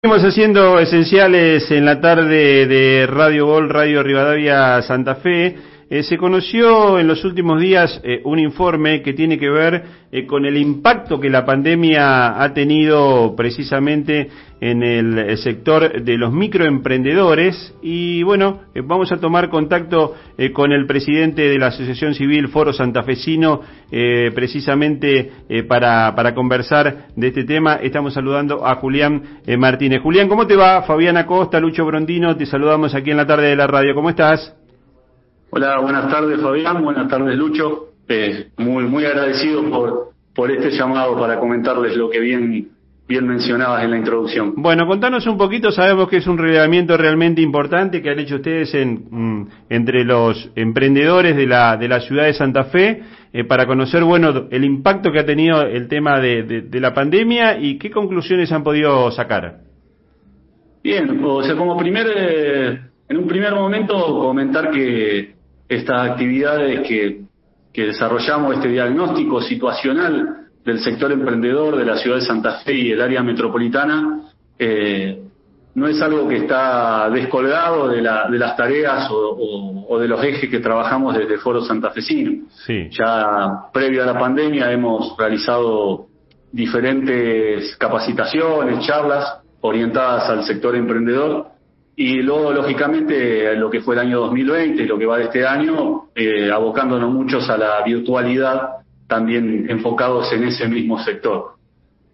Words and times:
Estamos 0.00 0.22
haciendo 0.22 0.78
esenciales 0.78 1.68
en 1.72 1.84
la 1.84 2.00
tarde 2.00 2.68
de 2.68 3.04
Radio 3.08 3.46
Gol, 3.46 3.68
Radio 3.68 4.00
Rivadavia 4.04 4.80
Santa 4.82 5.16
Fe. 5.16 5.56
Eh, 5.90 6.02
se 6.02 6.18
conoció 6.18 6.98
en 6.98 7.06
los 7.06 7.24
últimos 7.24 7.58
días 7.62 7.98
eh, 8.04 8.20
un 8.24 8.38
informe 8.38 9.00
que 9.00 9.14
tiene 9.14 9.38
que 9.38 9.48
ver 9.48 9.84
eh, 10.12 10.26
con 10.26 10.44
el 10.44 10.58
impacto 10.58 11.18
que 11.18 11.30
la 11.30 11.46
pandemia 11.46 12.42
ha 12.42 12.52
tenido 12.52 13.34
precisamente 13.34 14.28
en 14.60 14.82
el, 14.82 15.38
sector 15.38 16.02
de 16.02 16.18
los 16.18 16.30
microemprendedores 16.30 17.74
y 17.80 18.22
bueno, 18.22 18.62
vamos 18.84 19.12
a 19.12 19.18
tomar 19.18 19.50
contacto 19.50 20.16
con 20.52 20.72
el 20.72 20.84
presidente 20.84 21.42
de 21.42 21.58
la 21.58 21.68
Asociación 21.68 22.12
Civil 22.14 22.48
Foro 22.48 22.72
Santafesino 22.72 23.60
precisamente 24.34 25.30
para, 25.68 26.12
para 26.16 26.34
conversar 26.34 27.06
de 27.14 27.28
este 27.28 27.44
tema. 27.44 27.74
Estamos 27.76 28.14
saludando 28.14 28.66
a 28.66 28.74
Julián 28.74 29.22
Martínez. 29.58 30.02
Julián, 30.02 30.28
¿cómo 30.28 30.44
te 30.44 30.56
va? 30.56 30.82
Fabiana 30.82 31.24
Costa, 31.24 31.60
Lucho 31.60 31.86
Brondino, 31.86 32.36
te 32.36 32.44
saludamos 32.44 32.96
aquí 32.96 33.12
en 33.12 33.18
la 33.18 33.26
tarde 33.26 33.50
de 33.50 33.56
la 33.56 33.68
radio. 33.68 33.94
¿Cómo 33.94 34.10
estás? 34.10 34.56
Hola, 35.50 35.80
buenas 35.80 36.10
tardes 36.10 36.40
Fabián, 36.42 36.82
buenas 36.84 37.08
tardes 37.08 37.34
Lucho. 37.36 37.88
Eh, 38.06 38.48
muy 38.58 38.84
muy 38.84 39.04
agradecido 39.06 39.62
por, 39.70 40.10
por 40.34 40.50
este 40.50 40.70
llamado 40.70 41.18
para 41.18 41.38
comentarles 41.38 41.96
lo 41.96 42.10
que 42.10 42.20
bien 42.20 42.68
bien 43.08 43.26
mencionabas 43.26 43.82
en 43.82 43.90
la 43.90 43.96
introducción. 43.96 44.52
Bueno, 44.56 44.86
contanos 44.86 45.26
un 45.26 45.38
poquito, 45.38 45.72
sabemos 45.72 46.10
que 46.10 46.18
es 46.18 46.26
un 46.26 46.36
relevamiento 46.36 46.98
realmente 46.98 47.40
importante 47.40 48.02
que 48.02 48.10
han 48.10 48.18
hecho 48.18 48.36
ustedes 48.36 48.74
en, 48.74 49.06
mm, 49.10 49.48
entre 49.70 50.04
los 50.04 50.50
emprendedores 50.54 51.34
de 51.34 51.46
la, 51.46 51.78
de 51.78 51.88
la 51.88 52.00
ciudad 52.00 52.24
de 52.24 52.34
Santa 52.34 52.64
Fe 52.64 53.02
eh, 53.32 53.44
para 53.44 53.66
conocer, 53.66 54.04
bueno, 54.04 54.48
el 54.50 54.64
impacto 54.64 55.10
que 55.10 55.20
ha 55.20 55.24
tenido 55.24 55.62
el 55.62 55.88
tema 55.88 56.20
de, 56.20 56.42
de, 56.42 56.80
la 56.80 56.92
pandemia 56.92 57.58
y 57.58 57.78
qué 57.78 57.90
conclusiones 57.90 58.52
han 58.52 58.62
podido 58.62 59.10
sacar. 59.10 59.60
Bien, 60.84 61.24
o 61.24 61.42
sea, 61.42 61.56
como 61.56 61.78
primer, 61.78 62.06
eh, 62.14 62.80
en 63.08 63.16
un 63.16 63.26
primer 63.26 63.54
momento 63.54 63.94
comentar 64.18 64.70
que 64.70 65.37
estas 65.68 66.10
actividades 66.10 66.86
que, 66.86 67.22
que 67.72 67.86
desarrollamos, 67.86 68.54
este 68.56 68.68
diagnóstico 68.68 69.40
situacional 69.42 70.48
del 70.64 70.80
sector 70.80 71.12
emprendedor 71.12 71.76
de 71.76 71.84
la 71.84 71.96
ciudad 71.96 72.16
de 72.16 72.22
Santa 72.22 72.60
Fe 72.60 72.74
y 72.74 72.92
el 72.92 73.00
área 73.00 73.22
metropolitana, 73.22 74.22
eh, 74.58 75.22
no 75.74 75.86
es 75.86 76.00
algo 76.02 76.26
que 76.28 76.38
está 76.38 77.08
descolgado 77.10 77.88
de, 77.88 78.02
la, 78.02 78.28
de 78.28 78.38
las 78.38 78.56
tareas 78.56 79.08
o, 79.10 79.86
o, 79.88 79.98
de 79.98 80.08
los 80.08 80.22
ejes 80.24 80.50
que 80.50 80.58
trabajamos 80.58 81.16
desde 81.16 81.34
el 81.34 81.40
Foro 81.40 81.62
Santafesino. 81.62 82.48
Sí. 82.66 82.88
Ya 82.90 83.70
previo 83.72 84.02
a 84.02 84.06
la 84.06 84.18
pandemia 84.18 84.72
hemos 84.72 85.16
realizado 85.16 86.06
diferentes 86.50 87.76
capacitaciones, 87.76 88.84
charlas 88.86 89.40
orientadas 89.60 90.28
al 90.30 90.44
sector 90.44 90.74
emprendedor 90.74 91.46
y 92.00 92.22
luego, 92.22 92.52
lógicamente, 92.52 93.56
lo 93.56 93.68
que 93.68 93.80
fue 93.80 93.96
el 93.96 94.02
año 94.02 94.20
2020 94.20 94.84
y 94.84 94.86
lo 94.86 94.96
que 94.96 95.04
va 95.04 95.18
de 95.18 95.24
este 95.24 95.44
año, 95.44 96.04
eh, 96.14 96.48
abocándonos 96.48 97.12
muchos 97.12 97.50
a 97.50 97.58
la 97.58 97.82
virtualidad, 97.84 98.68
también 99.08 99.68
enfocados 99.68 100.32
en 100.32 100.44
ese 100.44 100.68
mismo 100.68 101.02
sector. 101.02 101.54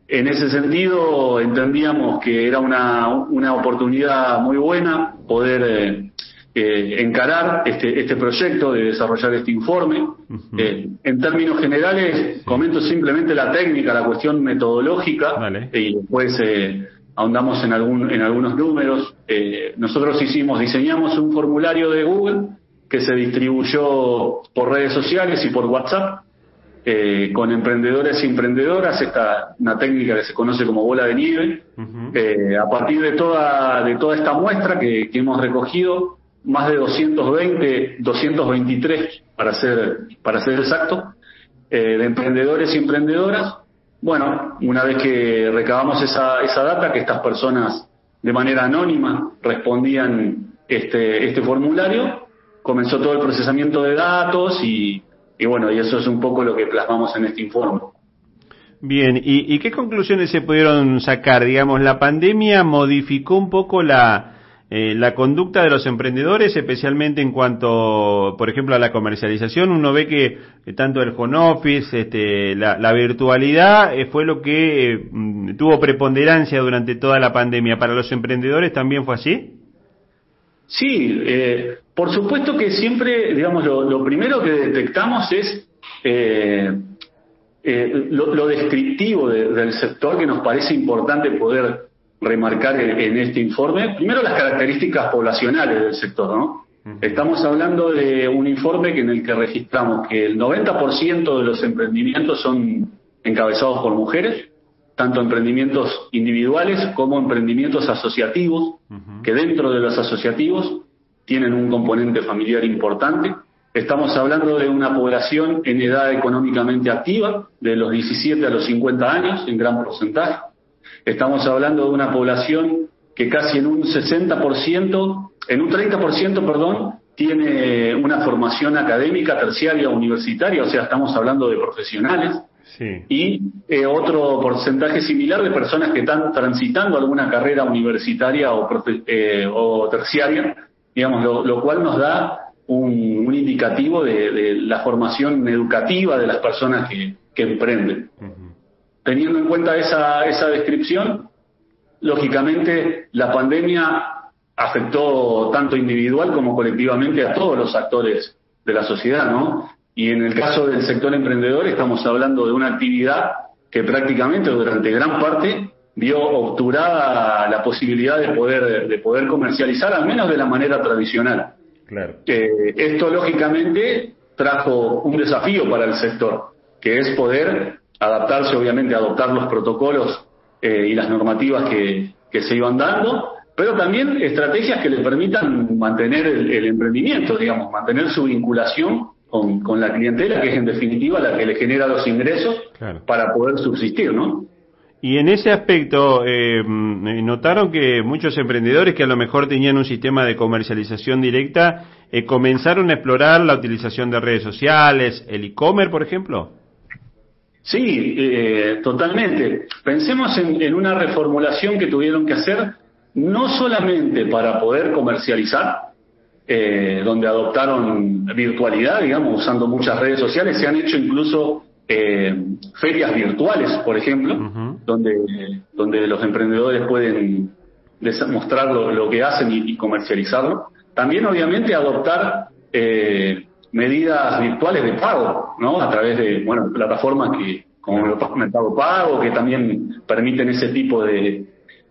En 0.08 0.26
ese 0.26 0.48
sentido, 0.48 1.38
entendíamos 1.38 2.18
que 2.24 2.48
era 2.48 2.60
una, 2.60 3.08
una 3.08 3.52
oportunidad 3.52 4.40
muy 4.40 4.56
buena 4.56 5.16
poder 5.28 5.62
eh, 5.62 6.10
eh, 6.54 7.02
encarar 7.02 7.64
este, 7.66 8.00
este 8.00 8.16
proyecto 8.16 8.72
de 8.72 8.84
desarrollar 8.84 9.34
este 9.34 9.50
informe. 9.50 10.06
Eh, 10.56 10.88
en 11.02 11.20
términos 11.20 11.60
generales, 11.60 12.42
comento 12.46 12.80
simplemente 12.80 13.34
la 13.34 13.52
técnica, 13.52 13.92
la 13.92 14.04
cuestión 14.04 14.42
metodológica, 14.42 15.34
y 15.74 15.96
después 15.96 16.38
ahondamos 17.16 17.62
en, 17.64 17.72
algún, 17.72 18.10
en 18.10 18.22
algunos 18.22 18.56
números. 18.56 19.14
Eh, 19.26 19.74
nosotros 19.76 20.20
hicimos, 20.20 20.60
diseñamos 20.60 21.16
un 21.18 21.32
formulario 21.32 21.90
de 21.90 22.04
Google 22.04 22.48
que 22.88 23.00
se 23.00 23.14
distribuyó 23.14 24.42
por 24.54 24.70
redes 24.70 24.92
sociales 24.92 25.44
y 25.44 25.50
por 25.50 25.66
WhatsApp 25.66 26.24
eh, 26.86 27.32
con 27.32 27.50
emprendedores 27.50 28.22
y 28.22 28.26
emprendedoras, 28.26 29.00
esta 29.00 29.54
una 29.58 29.78
técnica 29.78 30.16
que 30.16 30.24
se 30.24 30.34
conoce 30.34 30.66
como 30.66 30.84
bola 30.84 31.06
de 31.06 31.14
nieve. 31.14 31.62
eh, 32.14 32.58
a 32.58 32.68
partir 32.68 33.00
de 33.00 33.12
toda, 33.12 33.82
de 33.82 33.96
toda 33.96 34.16
esta 34.16 34.34
muestra 34.34 34.78
que, 34.78 35.08
que 35.10 35.18
hemos 35.18 35.40
recogido, 35.40 36.18
más 36.44 36.68
de 36.68 36.76
220, 36.76 37.96
223 38.00 39.22
para 39.34 39.54
ser, 39.54 39.98
para 40.22 40.44
ser 40.44 40.60
exacto, 40.60 41.14
eh, 41.70 41.96
de 41.98 42.04
emprendedores 42.04 42.74
y 42.74 42.78
emprendedoras, 42.78 43.56
bueno, 44.04 44.58
una 44.60 44.84
vez 44.84 45.02
que 45.02 45.50
recabamos 45.50 46.02
esa, 46.02 46.42
esa 46.42 46.62
data, 46.62 46.92
que 46.92 46.98
estas 46.98 47.20
personas 47.20 47.88
de 48.20 48.32
manera 48.34 48.66
anónima 48.66 49.30
respondían 49.42 50.58
este, 50.68 51.30
este 51.30 51.40
formulario, 51.40 52.26
comenzó 52.62 52.98
todo 52.98 53.14
el 53.14 53.20
procesamiento 53.20 53.82
de 53.82 53.94
datos 53.94 54.62
y, 54.62 55.02
y 55.38 55.46
bueno, 55.46 55.72
y 55.72 55.78
eso 55.78 56.00
es 56.00 56.06
un 56.06 56.20
poco 56.20 56.44
lo 56.44 56.54
que 56.54 56.66
plasmamos 56.66 57.16
en 57.16 57.24
este 57.24 57.44
informe. 57.44 57.80
Bien, 58.82 59.16
¿y, 59.16 59.54
¿y 59.54 59.58
qué 59.58 59.70
conclusiones 59.70 60.30
se 60.30 60.42
pudieron 60.42 61.00
sacar? 61.00 61.42
Digamos, 61.46 61.80
la 61.80 61.98
pandemia 61.98 62.62
modificó 62.62 63.38
un 63.38 63.48
poco 63.48 63.82
la, 63.82 64.34
eh, 64.70 64.94
la 64.94 65.14
conducta 65.14 65.62
de 65.62 65.68
los 65.68 65.86
emprendedores, 65.86 66.56
especialmente 66.56 67.20
en 67.20 67.32
cuanto, 67.32 68.34
por 68.38 68.48
ejemplo, 68.48 68.74
a 68.74 68.78
la 68.78 68.92
comercialización, 68.92 69.70
uno 69.70 69.92
ve 69.92 70.06
que 70.06 70.38
eh, 70.64 70.72
tanto 70.72 71.02
el 71.02 71.12
home 71.16 71.36
office, 71.36 72.00
este, 72.00 72.56
la, 72.56 72.92
virtualidad, 72.94 73.96
eh, 73.96 74.06
fue 74.06 74.24
lo 74.24 74.40
que 74.40 75.08
mm, 75.10 75.56
tuvo 75.56 75.78
preponderancia 75.78 76.60
durante 76.60 76.94
toda 76.94 77.18
la 77.20 77.32
pandemia. 77.32 77.78
¿Para 77.78 77.94
los 77.94 78.10
emprendedores 78.10 78.72
también 78.72 79.04
fue 79.04 79.16
así? 79.16 79.52
Sí, 80.66 81.20
por 81.94 82.10
supuesto 82.10 82.56
que 82.56 82.70
siempre, 82.70 83.34
digamos, 83.34 83.64
lo, 83.66 84.02
primero 84.02 84.42
que 84.42 84.50
detectamos 84.50 85.30
es 85.30 85.68
lo, 88.10 88.46
descriptivo 88.46 89.28
del 89.28 89.74
sector 89.74 90.18
que 90.18 90.26
nos 90.26 90.40
parece 90.40 90.72
importante 90.72 91.32
poder 91.32 91.93
remarcar 92.24 92.80
en 92.80 93.18
este 93.18 93.40
informe, 93.40 93.94
primero 93.96 94.22
las 94.22 94.34
características 94.34 95.12
poblacionales 95.12 95.82
del 95.82 95.94
sector, 95.94 96.36
¿no? 96.36 96.64
Estamos 97.00 97.42
hablando 97.44 97.92
de 97.92 98.28
un 98.28 98.46
informe 98.46 98.92
que 98.92 99.00
en 99.00 99.08
el 99.08 99.22
que 99.22 99.32
registramos 99.32 100.06
que 100.06 100.26
el 100.26 100.38
90% 100.38 101.38
de 101.38 101.42
los 101.42 101.62
emprendimientos 101.62 102.42
son 102.42 102.90
encabezados 103.22 103.78
por 103.78 103.94
mujeres, 103.94 104.48
tanto 104.94 105.22
emprendimientos 105.22 106.08
individuales 106.12 106.78
como 106.94 107.18
emprendimientos 107.18 107.88
asociativos, 107.88 108.74
que 109.22 109.32
dentro 109.32 109.70
de 109.70 109.80
los 109.80 109.96
asociativos 109.96 110.82
tienen 111.24 111.54
un 111.54 111.70
componente 111.70 112.20
familiar 112.20 112.62
importante. 112.64 113.34
Estamos 113.72 114.14
hablando 114.16 114.58
de 114.58 114.68
una 114.68 114.94
población 114.94 115.62
en 115.64 115.80
edad 115.80 116.12
económicamente 116.12 116.90
activa, 116.90 117.48
de 117.60 117.76
los 117.76 117.92
17 117.92 118.46
a 118.46 118.50
los 118.50 118.66
50 118.66 119.10
años, 119.10 119.48
en 119.48 119.56
gran 119.56 119.82
porcentaje. 119.82 120.38
Estamos 121.04 121.46
hablando 121.46 121.84
de 121.84 121.90
una 121.90 122.12
población 122.12 122.88
que 123.14 123.28
casi 123.28 123.58
en 123.58 123.66
un 123.66 123.82
60%, 123.82 125.30
en 125.48 125.60
un 125.60 125.70
30%, 125.70 126.46
perdón, 126.46 126.94
tiene 127.14 127.94
una 127.94 128.20
formación 128.24 128.76
académica 128.76 129.38
terciaria 129.38 129.88
universitaria, 129.88 130.62
o 130.62 130.66
sea, 130.66 130.84
estamos 130.84 131.14
hablando 131.14 131.48
de 131.48 131.56
profesionales. 131.56 132.40
Y 133.08 133.40
eh, 133.68 133.86
otro 133.86 134.40
porcentaje 134.40 135.00
similar 135.02 135.42
de 135.42 135.50
personas 135.50 135.92
que 135.92 136.00
están 136.00 136.32
transitando 136.32 136.98
alguna 136.98 137.30
carrera 137.30 137.62
universitaria 137.62 138.52
o, 138.52 138.68
eh, 139.06 139.46
o 139.52 139.88
terciaria, 139.88 140.56
digamos, 140.94 141.46
lo, 141.46 141.60
cual 141.60 141.84
nos 141.84 141.98
da 141.98 142.52
un, 142.66 143.32
indicativo 143.32 144.02
de, 144.02 144.54
la 144.62 144.80
formación 144.80 145.46
educativa 145.46 146.18
de 146.18 146.26
las 146.26 146.38
personas 146.38 146.88
que, 146.88 147.14
emprenden. 147.36 148.10
Teniendo 149.04 149.38
en 149.38 149.46
cuenta 149.46 149.76
esa, 149.76 150.24
esa 150.24 150.48
descripción, 150.48 151.28
lógicamente 152.00 153.08
la 153.12 153.32
pandemia 153.32 154.14
afectó 154.56 155.50
tanto 155.52 155.76
individual 155.76 156.32
como 156.32 156.54
colectivamente 156.54 157.26
a 157.26 157.34
todos 157.34 157.58
los 157.58 157.74
actores 157.74 158.36
de 158.64 158.72
la 158.72 158.84
sociedad, 158.84 159.30
¿no? 159.30 159.70
Y 159.94 160.10
en 160.10 160.24
el 160.24 160.34
caso 160.34 160.66
del 160.66 160.82
sector 160.82 161.14
emprendedor 161.14 161.66
estamos 161.66 162.04
hablando 162.06 162.46
de 162.46 162.52
una 162.52 162.74
actividad 162.74 163.32
que 163.70 163.84
prácticamente 163.84 164.50
durante 164.50 164.90
gran 164.90 165.20
parte 165.20 165.70
vio 165.96 166.20
obturada 166.20 167.48
la 167.48 167.62
posibilidad 167.62 168.18
de 168.18 168.28
poder, 168.28 168.88
de 168.88 168.98
poder 168.98 169.26
comercializar, 169.26 169.92
al 169.92 170.06
menos 170.06 170.28
de 170.28 170.36
la 170.36 170.46
manera 170.46 170.80
tradicional. 170.82 171.54
Claro. 171.86 172.14
Eh, 172.26 172.74
esto 172.76 173.10
lógicamente 173.10 174.14
trajo 174.36 175.02
un 175.02 175.16
desafío 175.16 175.68
para 175.70 175.84
el 175.84 175.94
sector, 175.94 176.54
que 176.80 176.98
es 176.98 177.10
poder 177.10 177.78
adaptarse, 178.00 178.56
obviamente, 178.56 178.94
adoptar 178.94 179.30
los 179.30 179.46
protocolos 179.46 180.26
eh, 180.60 180.88
y 180.88 180.94
las 180.94 181.08
normativas 181.08 181.68
que, 181.68 182.14
que, 182.30 182.42
se 182.42 182.56
iban 182.56 182.76
dando, 182.76 183.32
pero 183.56 183.74
también 183.74 184.20
estrategias 184.20 184.82
que 184.82 184.90
le 184.90 184.98
permitan 184.98 185.78
mantener 185.78 186.26
el, 186.26 186.66
emprendimiento, 186.66 187.36
digamos, 187.36 187.70
mantener 187.70 188.08
su 188.10 188.24
vinculación 188.24 189.08
con, 189.28 189.60
con, 189.60 189.80
la 189.80 189.92
clientela, 189.92 190.40
que 190.40 190.50
es 190.50 190.56
en 190.56 190.64
definitiva 190.64 191.20
la 191.20 191.36
que 191.36 191.46
le 191.46 191.54
genera 191.54 191.86
los 191.86 192.06
ingresos 192.06 192.56
para 193.06 193.32
poder 193.32 193.58
subsistir, 193.58 194.12
¿no? 194.12 194.46
Y 195.04 195.18
en 195.18 195.28
ese 195.28 195.50
aspecto, 195.50 196.24
eh, 196.24 196.62
notaron 196.64 197.70
que 197.70 198.02
muchos 198.02 198.38
emprendedores 198.38 198.94
que 198.94 199.02
a 199.02 199.06
lo 199.06 199.18
mejor 199.18 199.46
tenían 199.46 199.76
un 199.76 199.84
sistema 199.84 200.24
de 200.24 200.34
comercialización 200.34 201.20
directa, 201.20 201.84
eh, 202.10 202.24
comenzaron 202.24 202.88
a 202.88 202.94
explorar 202.94 203.42
la 203.42 203.52
utilización 203.52 204.10
de 204.10 204.20
redes 204.20 204.42
sociales, 204.42 205.22
el 205.28 205.44
e-commerce, 205.44 205.90
por 205.90 206.02
ejemplo. 206.02 206.52
Sí, 207.64 208.14
eh, 208.18 208.80
totalmente. 208.82 209.66
Pensemos 209.82 210.36
en, 210.36 210.74
una 210.74 210.94
reformulación 210.94 211.78
que 211.78 211.86
tuvieron 211.86 212.26
que 212.26 212.34
hacer, 212.34 212.74
no 213.14 213.48
solamente 213.48 214.26
para 214.26 214.60
poder 214.60 214.92
comercializar, 214.92 215.78
eh, 216.46 217.00
donde 217.02 217.26
adoptaron 217.26 218.26
virtualidad, 218.26 219.00
digamos, 219.00 219.40
usando 219.40 219.66
muchas 219.66 219.98
redes 219.98 220.20
sociales, 220.20 220.58
se 220.58 220.66
han 220.66 220.76
hecho 220.76 220.98
incluso 220.98 221.64
eh, 221.88 222.34
ferias 222.74 223.14
virtuales, 223.14 223.70
por 223.78 223.96
ejemplo, 223.96 224.76
donde, 224.84 225.62
donde 225.72 226.06
los 226.06 226.22
emprendedores 226.22 226.86
pueden 226.86 227.50
mostrar 228.28 228.74
lo, 228.74 229.08
que 229.08 229.22
hacen 229.22 229.50
y, 229.50 229.74
comercializarlo. 229.76 230.66
También, 230.92 231.24
obviamente, 231.24 231.74
adoptar 231.74 232.48
eh, 232.70 233.46
medidas 233.74 234.40
virtuales 234.40 234.84
de 234.84 234.92
pago, 234.94 235.56
¿no? 235.58 235.80
A 235.80 235.90
través 235.90 236.16
de, 236.16 236.44
bueno, 236.44 236.70
plataformas 236.72 237.36
que, 237.36 237.64
como 237.80 238.06
el 238.06 238.36
Mercado 238.36 238.72
Pago, 238.74 239.20
que 239.20 239.32
también 239.32 240.00
permiten 240.06 240.48
ese 240.48 240.68
tipo 240.68 241.02
de, 241.02 241.44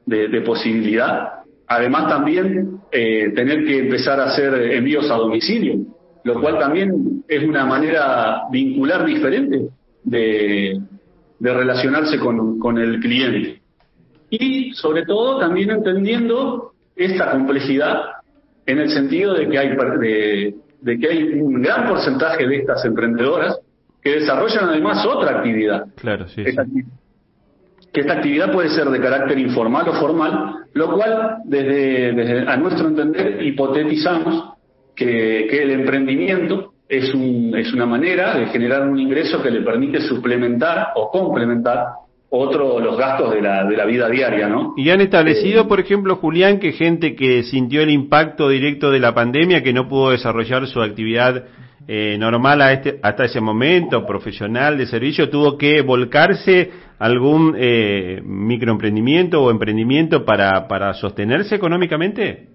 de, 0.05 0.41
posibilidad. 0.41 1.43
Además, 1.67 2.07
también 2.07 2.79
eh, 2.89 3.33
tener 3.35 3.65
que 3.65 3.79
empezar 3.79 4.17
a 4.21 4.27
hacer 4.27 4.53
envíos 4.71 5.11
a 5.11 5.15
domicilio, 5.15 5.79
lo 6.23 6.39
cual 6.39 6.57
también 6.57 7.23
es 7.27 7.43
una 7.43 7.65
manera 7.65 8.43
vincular 8.49 9.05
diferente 9.05 9.67
de, 10.05 10.79
de 11.37 11.53
relacionarse 11.53 12.17
con, 12.17 12.59
con 12.59 12.77
el 12.77 13.01
cliente. 13.01 13.61
Y 14.29 14.71
sobre 14.71 15.05
todo 15.05 15.37
también 15.37 15.69
entendiendo 15.69 16.71
esta 16.95 17.31
complejidad 17.31 17.97
en 18.65 18.79
el 18.79 18.89
sentido 18.89 19.33
de 19.33 19.49
que 19.49 19.57
hay 19.57 19.75
de, 19.99 20.55
de 20.83 20.99
que 20.99 21.07
hay 21.07 21.23
un 21.39 21.61
gran 21.61 21.87
porcentaje 21.87 22.45
de 22.45 22.57
estas 22.57 22.83
emprendedoras 22.83 23.57
que 24.01 24.19
desarrollan 24.19 24.65
además 24.65 25.05
otra 25.05 25.37
actividad. 25.37 25.85
Claro, 25.95 26.27
sí. 26.27 26.43
Que 27.93 28.01
esta 28.01 28.13
actividad 28.13 28.51
puede 28.51 28.69
ser 28.69 28.89
de 28.89 28.99
carácter 28.99 29.39
informal 29.39 29.87
o 29.87 29.93
formal, 29.93 30.65
lo 30.73 30.93
cual, 30.93 31.37
desde, 31.45 32.45
a 32.47 32.57
nuestro 32.57 32.89
entender, 32.89 33.41
hipotetizamos 33.43 34.55
que, 34.95 35.47
que 35.49 35.63
el 35.63 35.71
emprendimiento 35.71 36.73
es, 36.89 37.13
un, 37.13 37.55
es 37.55 37.71
una 37.73 37.85
manera 37.85 38.37
de 38.37 38.47
generar 38.47 38.87
un 38.87 38.99
ingreso 38.99 39.41
que 39.41 39.51
le 39.51 39.61
permite 39.61 40.01
suplementar 40.01 40.89
o 40.95 41.09
complementar 41.09 41.85
otro 42.35 42.79
los 42.79 42.97
gastos 42.97 43.31
de 43.31 43.41
la, 43.43 43.63
de 43.63 43.77
la 43.77 43.85
vida 43.85 44.09
diaria, 44.09 44.47
¿no? 44.47 44.73
Y 44.75 44.89
han 44.89 45.01
establecido, 45.01 45.67
por 45.67 45.79
ejemplo, 45.79 46.15
Julián, 46.15 46.59
que 46.59 46.71
gente 46.71 47.15
que 47.15 47.43
sintió 47.43 47.83
el 47.83 47.91
impacto 47.91 48.49
directo 48.49 48.89
de 48.89 48.99
la 48.99 49.13
pandemia, 49.13 49.61
que 49.61 49.71
no 49.71 49.87
pudo 49.87 50.09
desarrollar 50.09 50.65
su 50.65 50.81
actividad 50.81 51.43
eh, 51.87 52.17
normal 52.17 52.61
a 52.63 52.73
este, 52.73 52.99
hasta 53.03 53.25
ese 53.25 53.39
momento, 53.39 54.03
profesional 54.07 54.79
de 54.79 54.87
servicio, 54.87 55.29
tuvo 55.29 55.59
que 55.59 55.83
volcarse 55.83 56.71
algún 56.97 57.55
eh, 57.55 58.19
microemprendimiento 58.23 59.39
o 59.39 59.51
emprendimiento 59.51 60.25
para, 60.25 60.67
para 60.67 60.91
sostenerse 60.95 61.53
económicamente? 61.53 62.47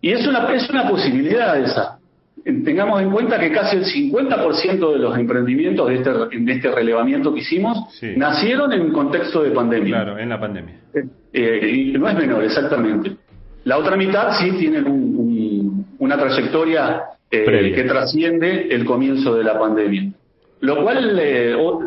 Y 0.00 0.12
es 0.12 0.24
una, 0.28 0.54
es 0.54 0.70
una 0.70 0.88
posibilidad 0.88 1.58
esa 1.58 1.98
tengamos 2.44 3.00
en 3.00 3.10
cuenta 3.10 3.38
que 3.38 3.52
casi 3.52 3.76
el 3.76 3.84
50% 3.84 4.92
de 4.92 4.98
los 4.98 5.16
emprendimientos 5.16 5.88
de 5.88 5.94
este, 5.96 6.10
de 6.10 6.52
este 6.52 6.70
relevamiento 6.70 7.32
que 7.32 7.40
hicimos 7.40 8.00
nacieron 8.16 8.72
en 8.72 8.90
contexto 8.92 9.42
de 9.42 9.50
pandemia. 9.50 10.02
Claro, 10.02 10.18
en 10.18 10.28
la 10.28 10.40
pandemia. 10.40 10.74
Eh, 10.94 11.04
eh, 11.32 11.70
y 11.70 11.92
no 11.92 12.08
es 12.08 12.14
menor, 12.16 12.42
exactamente. 12.44 13.12
La 13.64 13.78
otra 13.78 13.96
mitad 13.96 14.32
sí 14.40 14.50
tienen 14.58 15.86
una 15.98 16.18
trayectoria 16.18 17.02
eh, 17.30 17.72
que 17.74 17.84
trasciende 17.84 18.68
el 18.70 18.84
comienzo 18.84 19.34
de 19.34 19.44
la 19.44 19.58
pandemia. 19.58 20.12
Lo 20.60 20.82
cual, 20.82 21.20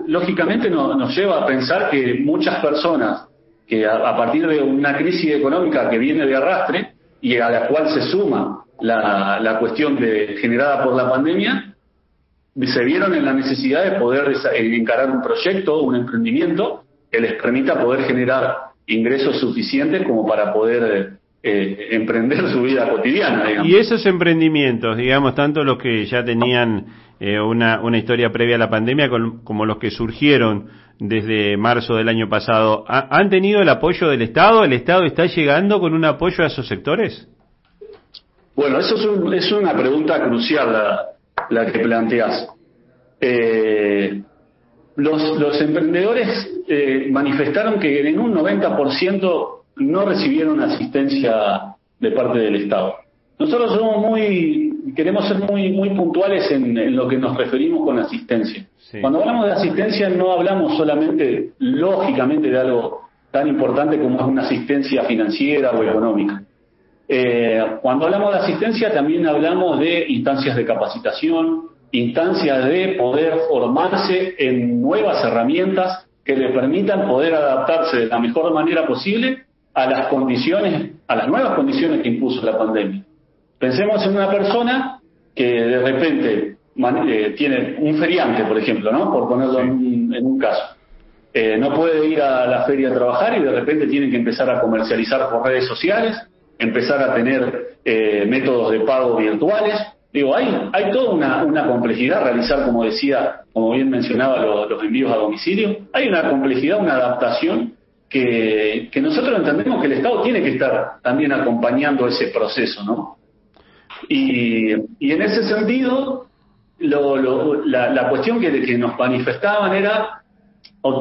lógicamente, 0.08 0.70
nos 0.70 1.16
lleva 1.16 1.42
a 1.42 1.46
pensar 1.46 1.90
que 1.90 2.20
muchas 2.24 2.60
personas 2.60 3.28
que 3.66 3.86
a 3.86 4.16
partir 4.16 4.46
de 4.46 4.62
una 4.62 4.96
crisis 4.96 5.34
económica 5.34 5.90
que 5.90 5.98
viene 5.98 6.26
de 6.26 6.36
arrastre 6.36 6.96
y 7.22 7.38
a 7.38 7.50
la 7.50 7.68
cual 7.68 7.90
se 7.90 8.02
suma 8.12 8.66
la, 8.82 9.40
la 9.40 9.60
cuestión 9.60 9.96
de, 9.98 10.38
generada 10.40 10.84
por 10.84 10.96
la 10.96 11.10
pandemia, 11.10 11.76
se 12.64 12.84
vieron 12.86 13.14
en 13.14 13.26
la 13.26 13.34
necesidad 13.34 13.84
de 13.84 14.00
poder 14.00 14.34
encarar 14.54 15.12
un 15.12 15.22
proyecto, 15.22 15.82
un 15.82 15.96
emprendimiento 15.96 16.84
que 17.12 17.20
les 17.20 17.34
permita 17.42 17.80
poder 17.80 18.06
generar 18.06 18.56
ingresos 18.88 19.40
suficientes 19.40 20.04
como 20.04 20.26
para 20.26 20.54
poder 20.54 21.18
eh, 21.44 21.88
emprender 21.92 22.50
su 22.50 22.62
vida 22.64 22.90
cotidiana. 22.90 23.66
Y 23.66 23.76
esos 23.76 24.06
emprendimientos, 24.06 24.98
digamos, 24.98 25.36
tanto 25.36 25.64
los 25.64 25.78
que 25.78 26.06
ya 26.06 26.24
tenían 26.24 26.86
eh, 27.20 27.40
una, 27.40 27.82
una 27.82 27.98
historia 27.98 28.32
previa 28.32 28.56
a 28.56 28.60
la 28.60 28.70
pandemia 28.70 29.10
como 29.44 29.66
los 29.66 29.78
que 29.78 29.92
surgieron 29.92 30.68
desde 31.00 31.58
marzo 31.58 31.96
del 31.96 32.10
año 32.10 32.30
pasado, 32.30 32.86
¿han 32.88 33.30
tenido 33.30 33.62
el 33.62 33.70
apoyo 33.70 34.10
del 34.10 34.22
Estado? 34.22 34.64
¿El 34.64 34.74
Estado 34.74 35.04
está 35.04 35.26
llegando 35.26 35.80
con 35.80 35.94
un 35.94 36.06
apoyo 36.06 36.44
a 36.44 36.48
esos 36.48 36.68
sectores? 36.68 37.28
Bueno, 38.56 38.80
eso 38.80 38.96
es, 38.96 39.52
una 39.52 39.74
pregunta 39.74 40.24
crucial 40.24 40.72
la, 41.50 41.72
que 41.72 41.80
planteas. 41.80 42.48
Eh, 43.20 44.22
los, 44.96 45.62
emprendedores 45.62 46.50
eh, 46.68 47.08
manifestaron 47.12 47.80
que 47.80 48.08
en 48.08 48.20
un 48.20 48.34
90% 48.34 49.48
no 49.78 50.06
recibieron 50.06 50.62
asistencia 50.62 51.76
de 52.00 52.12
parte 52.12 52.40
del 52.40 52.56
Estado. 52.56 52.96
Nosotros 53.38 53.74
somos 53.74 53.98
muy, 53.98 54.75
queremos 54.96 55.28
ser 55.28 55.38
muy, 55.40 55.72
muy 55.72 55.90
puntuales 55.90 56.50
en, 56.52 56.96
lo 56.96 57.08
que 57.08 57.18
nos 57.18 57.36
referimos 57.38 57.86
con 57.86 58.00
asistencia. 58.00 58.66
Cuando 59.02 59.20
hablamos 59.20 59.46
de 59.46 59.52
asistencia 59.54 60.10
no 60.10 60.32
hablamos 60.32 60.78
solamente, 60.78 61.52
lógicamente, 61.60 62.50
de 62.50 62.60
algo 62.60 63.02
tan 63.32 63.48
importante 63.48 64.00
como 64.00 64.20
es 64.20 64.26
una 64.26 64.44
asistencia 64.44 65.04
financiera 65.04 65.72
o 65.72 65.84
económica. 65.84 66.42
Eh, 67.08 67.64
cuando 67.82 68.06
hablamos 68.06 68.34
de 68.34 68.40
asistencia 68.40 68.92
también 68.92 69.28
hablamos 69.28 69.80
de 69.80 70.06
instancias 70.08 70.56
de 70.56 70.66
capacitación, 70.66 71.64
instancias 71.92 72.66
de 72.66 72.96
poder 72.98 73.34
formarse 73.50 74.36
en 74.40 74.82
nuevas 74.82 75.24
herramientas 75.24 76.08
que 76.24 76.36
le 76.36 76.50
permitan 76.50 77.08
poder 77.08 77.36
adaptarse 77.36 77.98
de 77.98 78.08
la 78.08 78.20
mejor 78.20 78.52
manera 78.54 78.88
posible 78.88 79.44
a 79.74 79.86
las 79.88 80.08
condiciones, 80.08 80.92
a 81.08 81.16
las 81.16 81.28
nuevas 81.28 81.54
condiciones 81.56 82.02
que 82.02 82.10
impuso 82.10 82.44
la 82.44 82.58
pandemia. 82.58 83.04
Pensemos 83.60 84.06
en 84.06 84.16
una 84.16 84.30
persona 84.30 85.00
que 85.34 85.46
de 85.46 85.80
repente 85.80 86.58
eh, 87.08 87.34
tiene 87.38 87.76
un 87.80 87.98
feriante, 87.98 88.44
por 88.44 88.58
ejemplo, 88.58 88.92
¿no? 88.92 89.12
Por 89.12 89.28
ponerlo 89.28 89.60
en, 89.60 90.26
un 90.26 90.40
caso. 90.40 90.76
Eh, 91.34 91.58
no 91.58 91.74
puede 91.74 92.08
ir 92.08 92.22
a 92.22 92.46
la 92.48 92.64
feria 92.64 92.90
a 92.90 92.94
trabajar 92.94 93.38
y 93.38 93.44
de 93.44 93.52
repente 93.52 93.88
tiene 93.88 94.10
que 94.10 94.18
empezar 94.18 94.50
a 94.50 94.62
comercializar 94.62 95.30
por 95.30 95.46
redes 95.46 95.68
sociales 95.68 96.18
empezar 96.58 97.02
a 97.02 97.14
tener 97.14 97.78
eh, 97.84 98.26
métodos 98.28 98.72
de 98.72 98.80
pago 98.82 99.18
virtuales. 99.18 99.76
Digo, 100.14 100.36
hay, 100.36 100.70
hay 100.72 100.92
toda 100.92 101.12
una, 101.12 101.44
una 101.44 101.68
complejidad 101.68 102.24
realizar, 102.24 102.66
como 102.66 102.86
decía, 102.86 103.42
como 103.52 103.72
bien 103.72 103.90
mencionaba, 103.90 104.38
los 104.40 104.82
envíos 104.82 105.12
a 105.12 105.18
domicilio. 105.18 105.78
Hay 105.92 106.08
una 106.08 106.30
complejidad, 106.30 106.80
una 106.80 106.94
adaptación 106.94 107.74
que, 108.08 108.90
que 108.92 109.02
nosotros 109.02 109.38
entendemos 109.38 109.82
que 109.82 109.88
el 109.88 109.94
Estado 109.94 110.22
tiene 110.22 110.42
que 110.42 110.52
estar 110.52 111.02
también 111.02 111.34
acompañando 111.34 112.08
ese 112.08 112.28
proceso, 112.28 112.84
¿no? 112.86 113.18
Y, 114.10 114.74
y 115.00 115.12
en 115.12 115.22
ese 115.22 115.44
sentido, 115.44 116.28
lo, 116.80 117.18
lo, 117.18 117.66
la, 117.66 117.90
la, 117.90 118.10
cuestión 118.10 118.40
que, 118.40 118.62
que 118.62 118.78
nos 118.78 118.98
manifestaban 118.98 119.74
era, 119.74 120.22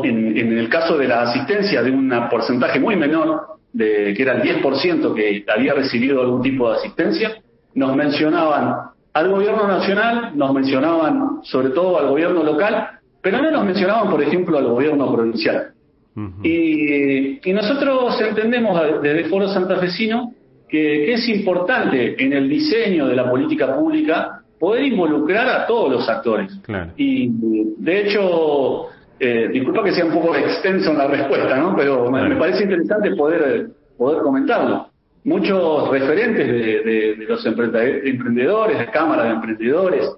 en, 0.04 0.38
en 0.38 0.58
el 0.58 0.68
caso 0.68 0.96
de 0.96 1.08
la 1.08 1.22
asistencia 1.22 1.82
de 1.82 1.90
un 1.90 2.10
porcentaje 2.30 2.78
muy 2.78 2.96
menor, 2.96 3.58
de, 3.72 4.14
que 4.14 4.22
era 4.22 4.34
el 4.34 4.42
10% 4.62 5.14
que 5.14 5.44
había 5.52 5.74
recibido 5.74 6.20
algún 6.22 6.42
tipo 6.42 6.70
de 6.70 6.76
asistencia, 6.76 7.36
nos 7.74 7.96
mencionaban 7.96 8.74
al 9.12 9.30
gobierno 9.30 9.66
nacional, 9.66 10.32
nos 10.36 10.52
mencionaban 10.52 11.40
sobre 11.42 11.70
todo 11.70 11.98
al 11.98 12.08
gobierno 12.08 12.42
local, 12.42 12.88
pero 13.20 13.40
no 13.40 13.50
nos 13.50 13.64
mencionaban, 13.64 14.10
por 14.10 14.22
ejemplo, 14.22 14.58
al 14.58 14.66
gobierno 14.66 15.12
provincial. 15.12 15.72
y, 16.44 17.48
y, 17.48 17.52
nosotros 17.52 18.20
entendemos 18.20 18.80
desde 19.02 19.24
Foro 19.24 19.48
Santafesino 19.48 20.32
que, 20.68 21.04
que 21.06 21.12
es 21.14 21.28
importante 21.28 22.22
en 22.22 22.32
el 22.32 22.48
diseño 22.48 23.06
de 23.06 23.16
la 23.16 23.30
política 23.30 23.74
pública 23.76 24.44
poder 24.58 24.84
involucrar 24.84 25.46
a 25.46 25.66
todos 25.66 25.92
los 25.92 26.08
actores. 26.08 26.58
Y 26.96 27.28
de 27.78 28.00
hecho, 28.00 28.86
eh, 29.18 29.48
disculpa 29.52 29.84
que 29.84 29.92
sea 29.92 30.06
un 30.06 30.12
poco 30.12 30.34
extenso 30.34 30.90
en 30.90 30.98
la 30.98 31.06
respuesta, 31.06 31.56
¿no? 31.56 31.76
Pero 31.76 32.10
me, 32.10 32.36
parece 32.36 32.64
interesante 32.64 33.14
poder, 33.14 33.68
poder 33.98 34.22
comentarlo. 34.22 34.88
Muchos 35.24 35.90
referentes 35.90 36.46
de, 36.46 37.16
los 37.28 37.44
emprendedores, 37.46 38.78
de 38.78 38.86
cámaras 38.86 39.26
de 39.26 39.30
emprendedores, 39.32 40.10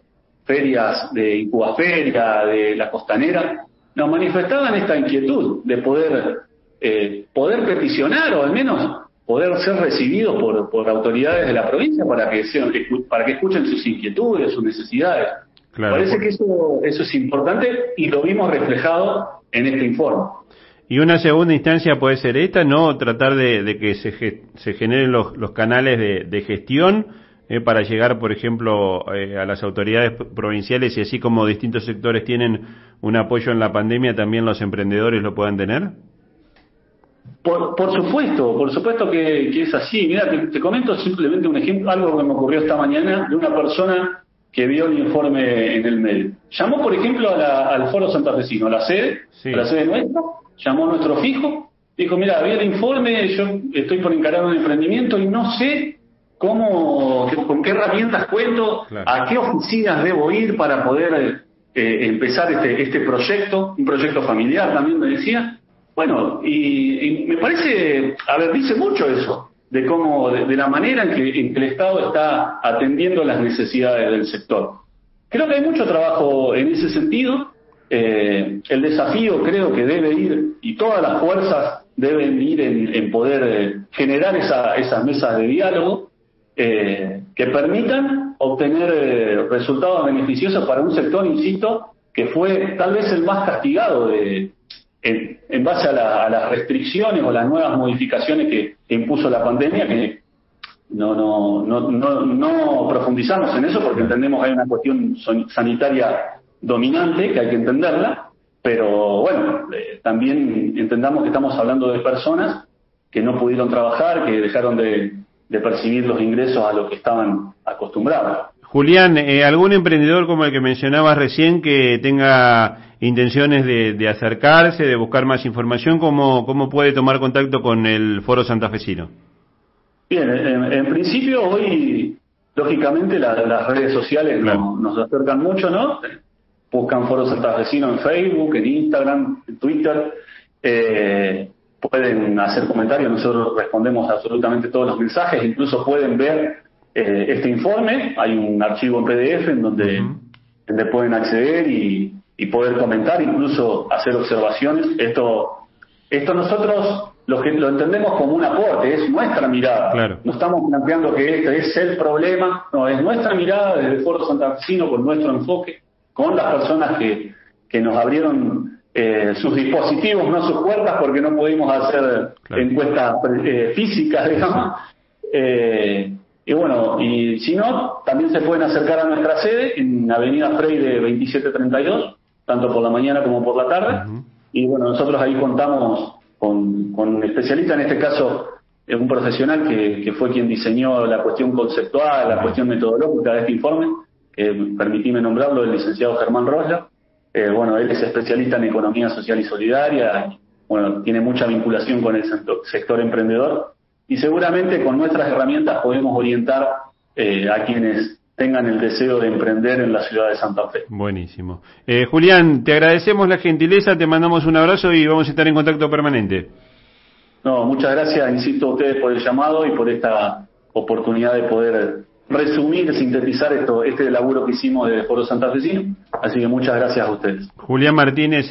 ferias 0.44 1.12
de 1.12 1.38
Incubaferia, 1.38 2.44
de 2.46 2.76
la 2.76 2.90
Costanera, 2.90 3.64
nos 3.94 4.10
manifestaban 4.10 4.74
esta 4.74 4.96
inquietud 4.96 5.64
de 5.64 5.78
poder 5.78 6.38
eh, 6.80 7.26
poder 7.32 7.64
peticionar 7.64 8.34
o 8.34 8.42
al 8.42 8.52
menos 8.52 9.05
poder 9.26 9.58
ser 9.58 9.76
recibidos 9.76 10.40
por, 10.40 10.70
por 10.70 10.88
autoridades 10.88 11.46
de 11.46 11.52
la 11.52 11.68
provincia 11.68 12.04
para 12.04 12.30
que 12.30 12.44
sean, 12.44 12.72
para 13.08 13.24
que 13.24 13.32
escuchen 13.32 13.66
sus 13.66 13.86
inquietudes, 13.86 14.52
sus 14.52 14.62
necesidades. 14.62 15.28
Parece 15.76 16.18
que 16.18 16.28
eso, 16.28 16.80
eso 16.84 17.02
es 17.02 17.14
importante 17.14 17.68
y 17.96 18.08
lo 18.08 18.22
vimos 18.22 18.50
reflejado 18.50 19.42
en 19.52 19.66
este 19.66 19.84
informe. 19.84 20.24
Y 20.88 21.00
una 21.00 21.18
segunda 21.18 21.52
instancia 21.52 21.96
puede 21.98 22.16
ser 22.16 22.36
esta, 22.36 22.64
¿no? 22.64 22.96
Tratar 22.96 23.34
de, 23.34 23.76
que 23.78 23.96
se, 23.96 24.42
se 24.54 24.72
generen 24.74 25.10
los, 25.10 25.36
los 25.36 25.50
canales 25.50 25.98
de, 25.98 26.24
de 26.24 26.42
gestión 26.42 27.06
eh, 27.48 27.60
para 27.60 27.82
llegar, 27.82 28.18
por 28.18 28.32
ejemplo, 28.32 29.04
eh, 29.14 29.36
a 29.36 29.44
las 29.44 29.62
autoridades 29.62 30.12
provinciales 30.34 30.96
y 30.96 31.02
así 31.02 31.20
como 31.20 31.46
distintos 31.46 31.84
sectores 31.84 32.24
tienen 32.24 32.60
un 33.00 33.16
apoyo 33.16 33.52
en 33.52 33.60
la 33.60 33.72
pandemia, 33.72 34.14
también 34.14 34.44
los 34.44 34.60
emprendedores 34.60 35.22
lo 35.22 35.34
puedan 35.34 35.56
tener. 35.56 35.90
Por, 37.42 37.76
por 37.76 37.92
supuesto, 37.92 38.56
por 38.56 38.72
supuesto 38.72 39.10
que, 39.10 39.62
es 39.62 39.72
así. 39.72 40.08
Mira, 40.08 40.28
te, 40.28 40.58
comento 40.58 40.96
simplemente 40.96 41.46
un 41.46 41.56
ejemplo, 41.56 41.90
algo 41.90 42.18
que 42.18 42.24
me 42.24 42.32
ocurrió 42.32 42.60
esta 42.60 42.76
mañana 42.76 43.26
de 43.28 43.36
una 43.36 43.54
persona 43.54 44.22
que 44.52 44.66
vio 44.66 44.86
el 44.86 44.98
informe 44.98 45.76
en 45.76 45.86
el 45.86 46.00
medio. 46.00 46.30
Llamó, 46.50 46.82
por 46.82 46.94
ejemplo, 46.94 47.28
al 47.30 47.88
Foro 47.90 48.10
Santafesino, 48.10 48.66
a 48.66 48.70
la 48.70 48.80
sede, 48.86 49.20
a 49.44 49.56
la 49.56 49.66
sede 49.66 49.84
nuestra, 49.84 50.20
llamó 50.58 50.86
a 50.86 50.88
nuestro 50.88 51.16
fijo, 51.18 51.70
dijo, 51.96 52.16
mira, 52.16 52.40
había 52.40 52.54
el 52.54 52.72
informe, 52.72 53.28
yo 53.28 53.44
estoy 53.74 53.98
por 53.98 54.12
encarar 54.12 54.44
un 54.44 54.56
emprendimiento 54.56 55.18
y 55.18 55.26
no 55.26 55.52
sé 55.52 55.98
cómo, 56.38 57.30
con 57.46 57.62
qué 57.62 57.70
herramientas 57.70 58.26
cuento, 58.26 58.86
a 59.04 59.26
qué 59.28 59.38
oficinas 59.38 60.02
debo 60.02 60.30
ir 60.30 60.56
para 60.56 60.84
poder 60.84 61.44
eh, 61.74 62.06
empezar 62.06 62.50
este, 62.52 62.82
este 62.82 63.00
proyecto, 63.00 63.74
un 63.78 63.84
proyecto 63.84 64.22
familiar 64.22 64.72
también 64.72 64.98
me 64.98 65.08
decía. 65.08 65.58
Bueno, 65.96 66.40
y, 66.44 67.24
me 67.26 67.38
parece, 67.38 68.16
a 68.28 68.38
ver, 68.38 68.52
dice 68.52 68.76
mucho 68.76 69.08
eso, 69.08 69.50
de 69.70 69.84
cómo, 69.84 70.30
de, 70.30 70.54
la 70.54 70.68
manera 70.68 71.02
en 71.02 71.14
que, 71.14 71.40
en 71.40 71.52
que, 71.52 71.58
el 71.58 71.72
Estado 71.72 72.08
está 72.08 72.60
atendiendo 72.62 73.24
las 73.24 73.40
necesidades 73.40 74.10
del 74.10 74.26
sector. 74.26 74.72
Creo 75.28 75.48
que 75.48 75.54
hay 75.54 75.62
mucho 75.62 75.84
trabajo 75.86 76.54
en 76.54 76.68
ese 76.68 76.90
sentido 76.90 77.48
eh, 77.88 78.60
el 78.68 78.82
desafío 78.82 79.42
creo 79.42 79.72
que 79.72 79.86
debe 79.86 80.12
ir, 80.12 80.56
y 80.60 80.76
todas 80.76 81.00
las 81.00 81.20
fuerzas 81.20 81.84
deben 81.94 82.42
ir 82.42 82.60
en, 82.60 83.10
poder 83.10 83.42
eh, 83.46 83.76
generar 83.92 84.36
esas 84.36 85.04
mesas 85.04 85.38
de 85.38 85.46
diálogo 85.46 86.10
eh, 86.56 87.22
que 87.34 87.46
permitan 87.46 88.34
obtener 88.38 89.48
resultados 89.48 90.04
beneficiosos 90.06 90.66
para 90.66 90.80
un 90.80 90.94
sector, 90.94 91.26
insisto, 91.26 91.92
que 92.12 92.26
fue 92.26 92.74
tal 92.76 92.94
vez 92.94 93.10
el 93.12 93.22
más 93.22 93.48
castigado 93.48 94.08
de, 94.08 94.50
en, 95.06 95.64
base 95.64 95.88
a, 95.88 96.28
las 96.28 96.50
restricciones 96.50 97.22
o 97.22 97.30
las 97.30 97.46
nuevas 97.48 97.76
modificaciones 97.76 98.48
que, 98.48 98.76
impuso 98.94 99.30
la 99.30 99.44
pandemia, 99.44 99.86
que 99.86 100.20
no, 100.90 101.14
no, 101.14 101.64
no, 101.64 101.90
no, 101.90 102.26
no 102.26 102.88
profundizamos 102.88 103.56
en 103.56 103.64
eso 103.64 103.80
porque 103.80 104.02
entendemos 104.02 104.40
que 104.40 104.46
hay 104.46 104.52
una 104.52 104.66
cuestión 104.66 105.16
sanitaria 105.48 106.40
dominante, 106.60 107.32
que 107.32 107.40
hay 107.40 107.50
que 107.50 107.56
entenderla, 107.56 108.30
pero 108.62 109.20
bueno, 109.20 109.68
eh, 109.72 110.00
también 110.02 110.74
entendamos 110.76 111.22
que 111.22 111.28
estamos 111.28 111.54
hablando 111.56 111.92
de 111.92 112.00
personas 112.00 112.64
que 113.10 113.22
no 113.22 113.38
pudieron 113.38 113.70
trabajar, 113.70 114.24
que 114.24 114.40
dejaron 114.40 114.76
de, 114.76 115.12
percibir 115.48 116.04
los 116.04 116.20
ingresos 116.20 116.64
a 116.64 116.72
lo 116.72 116.88
que 116.88 116.96
estaban 116.96 117.52
acostumbrados. 117.64 118.48
Julián, 118.64 119.16
eh, 119.16 119.44
¿algún 119.44 119.72
emprendedor 119.72 120.26
como 120.26 120.44
el 120.44 120.52
que 120.52 120.60
mencionabas 120.60 121.16
recién 121.16 121.62
que 121.62 121.98
tenga 122.02 122.85
intenciones 123.00 123.64
de, 123.64 124.08
acercarse, 124.08 124.84
de 124.84 124.96
buscar 124.96 125.24
más 125.24 125.44
información, 125.44 125.98
¿cómo, 125.98 126.46
cómo 126.46 126.68
puede 126.68 126.92
tomar 126.92 127.18
contacto 127.20 127.60
con 127.62 127.86
el 127.86 128.22
Foro 128.22 128.44
Santafesino? 128.44 129.08
Bien, 130.08 130.30
en, 130.30 130.86
principio 130.86 131.42
hoy, 131.42 132.16
lógicamente, 132.54 133.18
las 133.18 133.66
redes 133.66 133.92
sociales 133.92 134.42
nos 134.42 134.98
acercan 134.98 135.42
mucho, 135.42 135.68
¿no? 135.70 136.00
buscan 136.70 137.06
Foro 137.08 137.26
Santafesino 137.26 137.90
en 137.90 137.98
Facebook, 138.00 138.56
en 138.56 138.66
Instagram, 138.66 139.42
en 139.48 139.58
Twitter. 139.58 140.14
Eh, 140.62 141.48
pueden 141.80 142.38
hacer 142.40 142.66
comentarios, 142.66 143.12
nosotros 143.12 143.52
respondemos 143.56 144.10
absolutamente 144.10 144.68
todos 144.68 144.88
los 144.88 144.98
mensajes, 144.98 145.44
incluso 145.44 145.84
pueden 145.84 146.16
ver 146.16 146.56
eh, 146.94 147.26
este 147.28 147.50
informe, 147.50 148.14
hay 148.18 148.36
un 148.36 148.62
archivo 148.62 148.98
en 148.98 149.04
PDF 149.04 149.48
en 149.48 149.62
donde, 149.62 150.02
pueden 150.90 151.14
acceder 151.14 151.70
y, 151.70 152.12
poder 152.44 152.76
comentar, 152.76 153.22
incluso 153.22 153.90
hacer 153.90 154.14
observaciones. 154.14 154.88
Esto, 154.98 155.68
esto 156.10 156.34
nosotros 156.34 157.12
lo, 157.26 157.40
que, 157.40 157.52
lo 157.52 157.70
entendemos 157.70 158.12
como 158.18 158.34
un 158.34 158.44
aporte, 158.44 158.92
es 158.92 159.08
nuestra 159.08 159.48
mirada. 159.48 160.18
No 160.22 160.32
estamos 160.32 160.68
planteando 160.68 161.14
que 161.14 161.38
este 161.38 161.58
es 161.58 161.76
el 161.78 161.96
problema, 161.96 162.66
no, 162.74 162.86
es 162.86 163.00
nuestra 163.00 163.34
mirada 163.34 163.76
desde 163.76 163.96
el 163.96 164.02
Foro 164.02 164.26
Santafesino 164.26 164.90
con 164.90 165.04
nuestro 165.04 165.30
enfoque 165.30 165.80
con 166.12 166.34
las 166.34 166.54
personas 166.54 166.98
que, 166.98 167.34
que 167.68 167.80
nos 167.80 167.94
abrieron 167.94 168.80
eh, 168.94 169.34
sus 169.36 169.54
dispositivos, 169.54 170.26
no 170.30 170.46
sus 170.48 170.62
puertas, 170.62 170.96
porque 170.98 171.20
no 171.20 171.36
pudimos 171.36 171.70
hacer 171.70 172.34
encuestas 172.48 173.16
eh, 173.44 173.72
físicas, 173.74 174.30
digamos. 174.30 174.80
Eh, 175.30 176.16
y 176.46 176.54
bueno, 176.54 176.98
y 176.98 177.38
si 177.40 177.54
no, 177.54 178.02
también 178.06 178.30
se 178.30 178.40
pueden 178.40 178.62
acercar 178.62 179.00
a 179.00 179.04
nuestra 179.04 179.36
sede 179.42 179.78
en 179.78 180.10
Avenida 180.10 180.56
Freire 180.56 181.00
2732, 181.00 182.15
tanto 182.46 182.72
por 182.72 182.82
la 182.82 182.88
mañana 182.88 183.22
como 183.22 183.44
por 183.44 183.56
la 183.56 183.68
tarde. 183.68 184.22
Y 184.52 184.66
bueno, 184.66 184.88
nosotros 184.88 185.20
ahí 185.20 185.34
contamos 185.34 186.14
con, 186.38 186.92
con 186.92 187.16
un 187.16 187.24
especialista, 187.24 187.74
en 187.74 187.80
este 187.80 187.98
caso 187.98 188.48
un 188.88 189.08
profesional 189.08 189.66
que, 189.68 190.00
que 190.02 190.12
fue 190.12 190.30
quien 190.30 190.48
diseñó 190.48 191.04
la 191.06 191.22
cuestión 191.22 191.50
conceptual, 191.52 192.28
la 192.28 192.40
cuestión 192.40 192.68
metodológica 192.68 193.32
de 193.32 193.40
este 193.40 193.52
informe 193.52 193.88
eh, 194.36 194.74
permitíme 194.76 195.20
nombrarlo, 195.20 195.64
el 195.64 195.72
licenciado 195.72 196.16
Germán 196.16 196.46
Rosla. 196.46 196.88
Eh, 197.32 197.50
bueno, 197.50 197.78
él 197.78 197.90
es 197.90 198.02
especialista 198.02 198.56
en 198.58 198.64
economía 198.64 199.08
social 199.08 199.40
y 199.40 199.44
solidaria, 199.44 200.38
bueno, 200.68 201.02
tiene 201.02 201.20
mucha 201.20 201.46
vinculación 201.46 202.02
con 202.02 202.16
el 202.16 202.24
sector, 202.64 203.00
emprendedor 203.00 203.74
y 204.08 204.16
seguramente 204.16 204.82
con 204.84 204.98
nuestras 204.98 205.28
herramientas 205.28 205.82
podemos 205.82 206.16
orientar 206.16 206.68
eh, 207.14 207.48
a 207.48 207.64
quienes 207.64 208.20
tengan 208.36 208.66
el 208.66 208.78
deseo 208.78 209.18
de 209.18 209.28
emprender 209.28 209.80
en 209.80 209.92
la 209.92 210.02
ciudad 210.02 210.28
de 210.28 210.36
Santa 210.36 210.68
Fe. 210.68 210.80
Buenísimo. 210.88 211.62
Eh, 211.86 212.04
Julián, 212.04 212.62
te 212.62 212.74
agradecemos 212.74 213.26
la 213.28 213.38
gentileza, 213.38 213.96
te 213.96 214.06
mandamos 214.06 214.44
un 214.44 214.56
abrazo 214.56 214.92
y 214.92 215.06
vamos 215.06 215.26
a 215.26 215.30
estar 215.30 215.48
en 215.48 215.54
contacto 215.54 215.90
permanente. 215.90 216.48
No, 217.42 217.64
muchas 217.64 217.92
gracias, 217.92 218.30
insisto 218.30 218.66
a 218.66 218.74
ustedes 218.74 218.96
por 218.96 219.12
el 219.12 219.20
llamado 219.20 219.64
y 219.66 219.70
por 219.70 219.88
esta 219.88 220.46
oportunidad 220.72 221.34
de 221.34 221.44
poder 221.44 222.04
resumir, 222.28 222.92
sintetizar 222.92 223.52
esto, 223.52 223.84
este 223.84 224.10
laburo 224.10 224.44
que 224.44 224.52
hicimos 224.52 224.90
de 224.90 225.04
Foro 225.04 225.24
Santafesino. 225.24 225.94
Así 226.22 226.40
que 226.40 226.48
muchas 226.48 226.76
gracias 226.76 227.06
a 227.06 227.10
ustedes. 227.10 227.48
Julián 227.56 227.94
Martínez. 227.94 228.44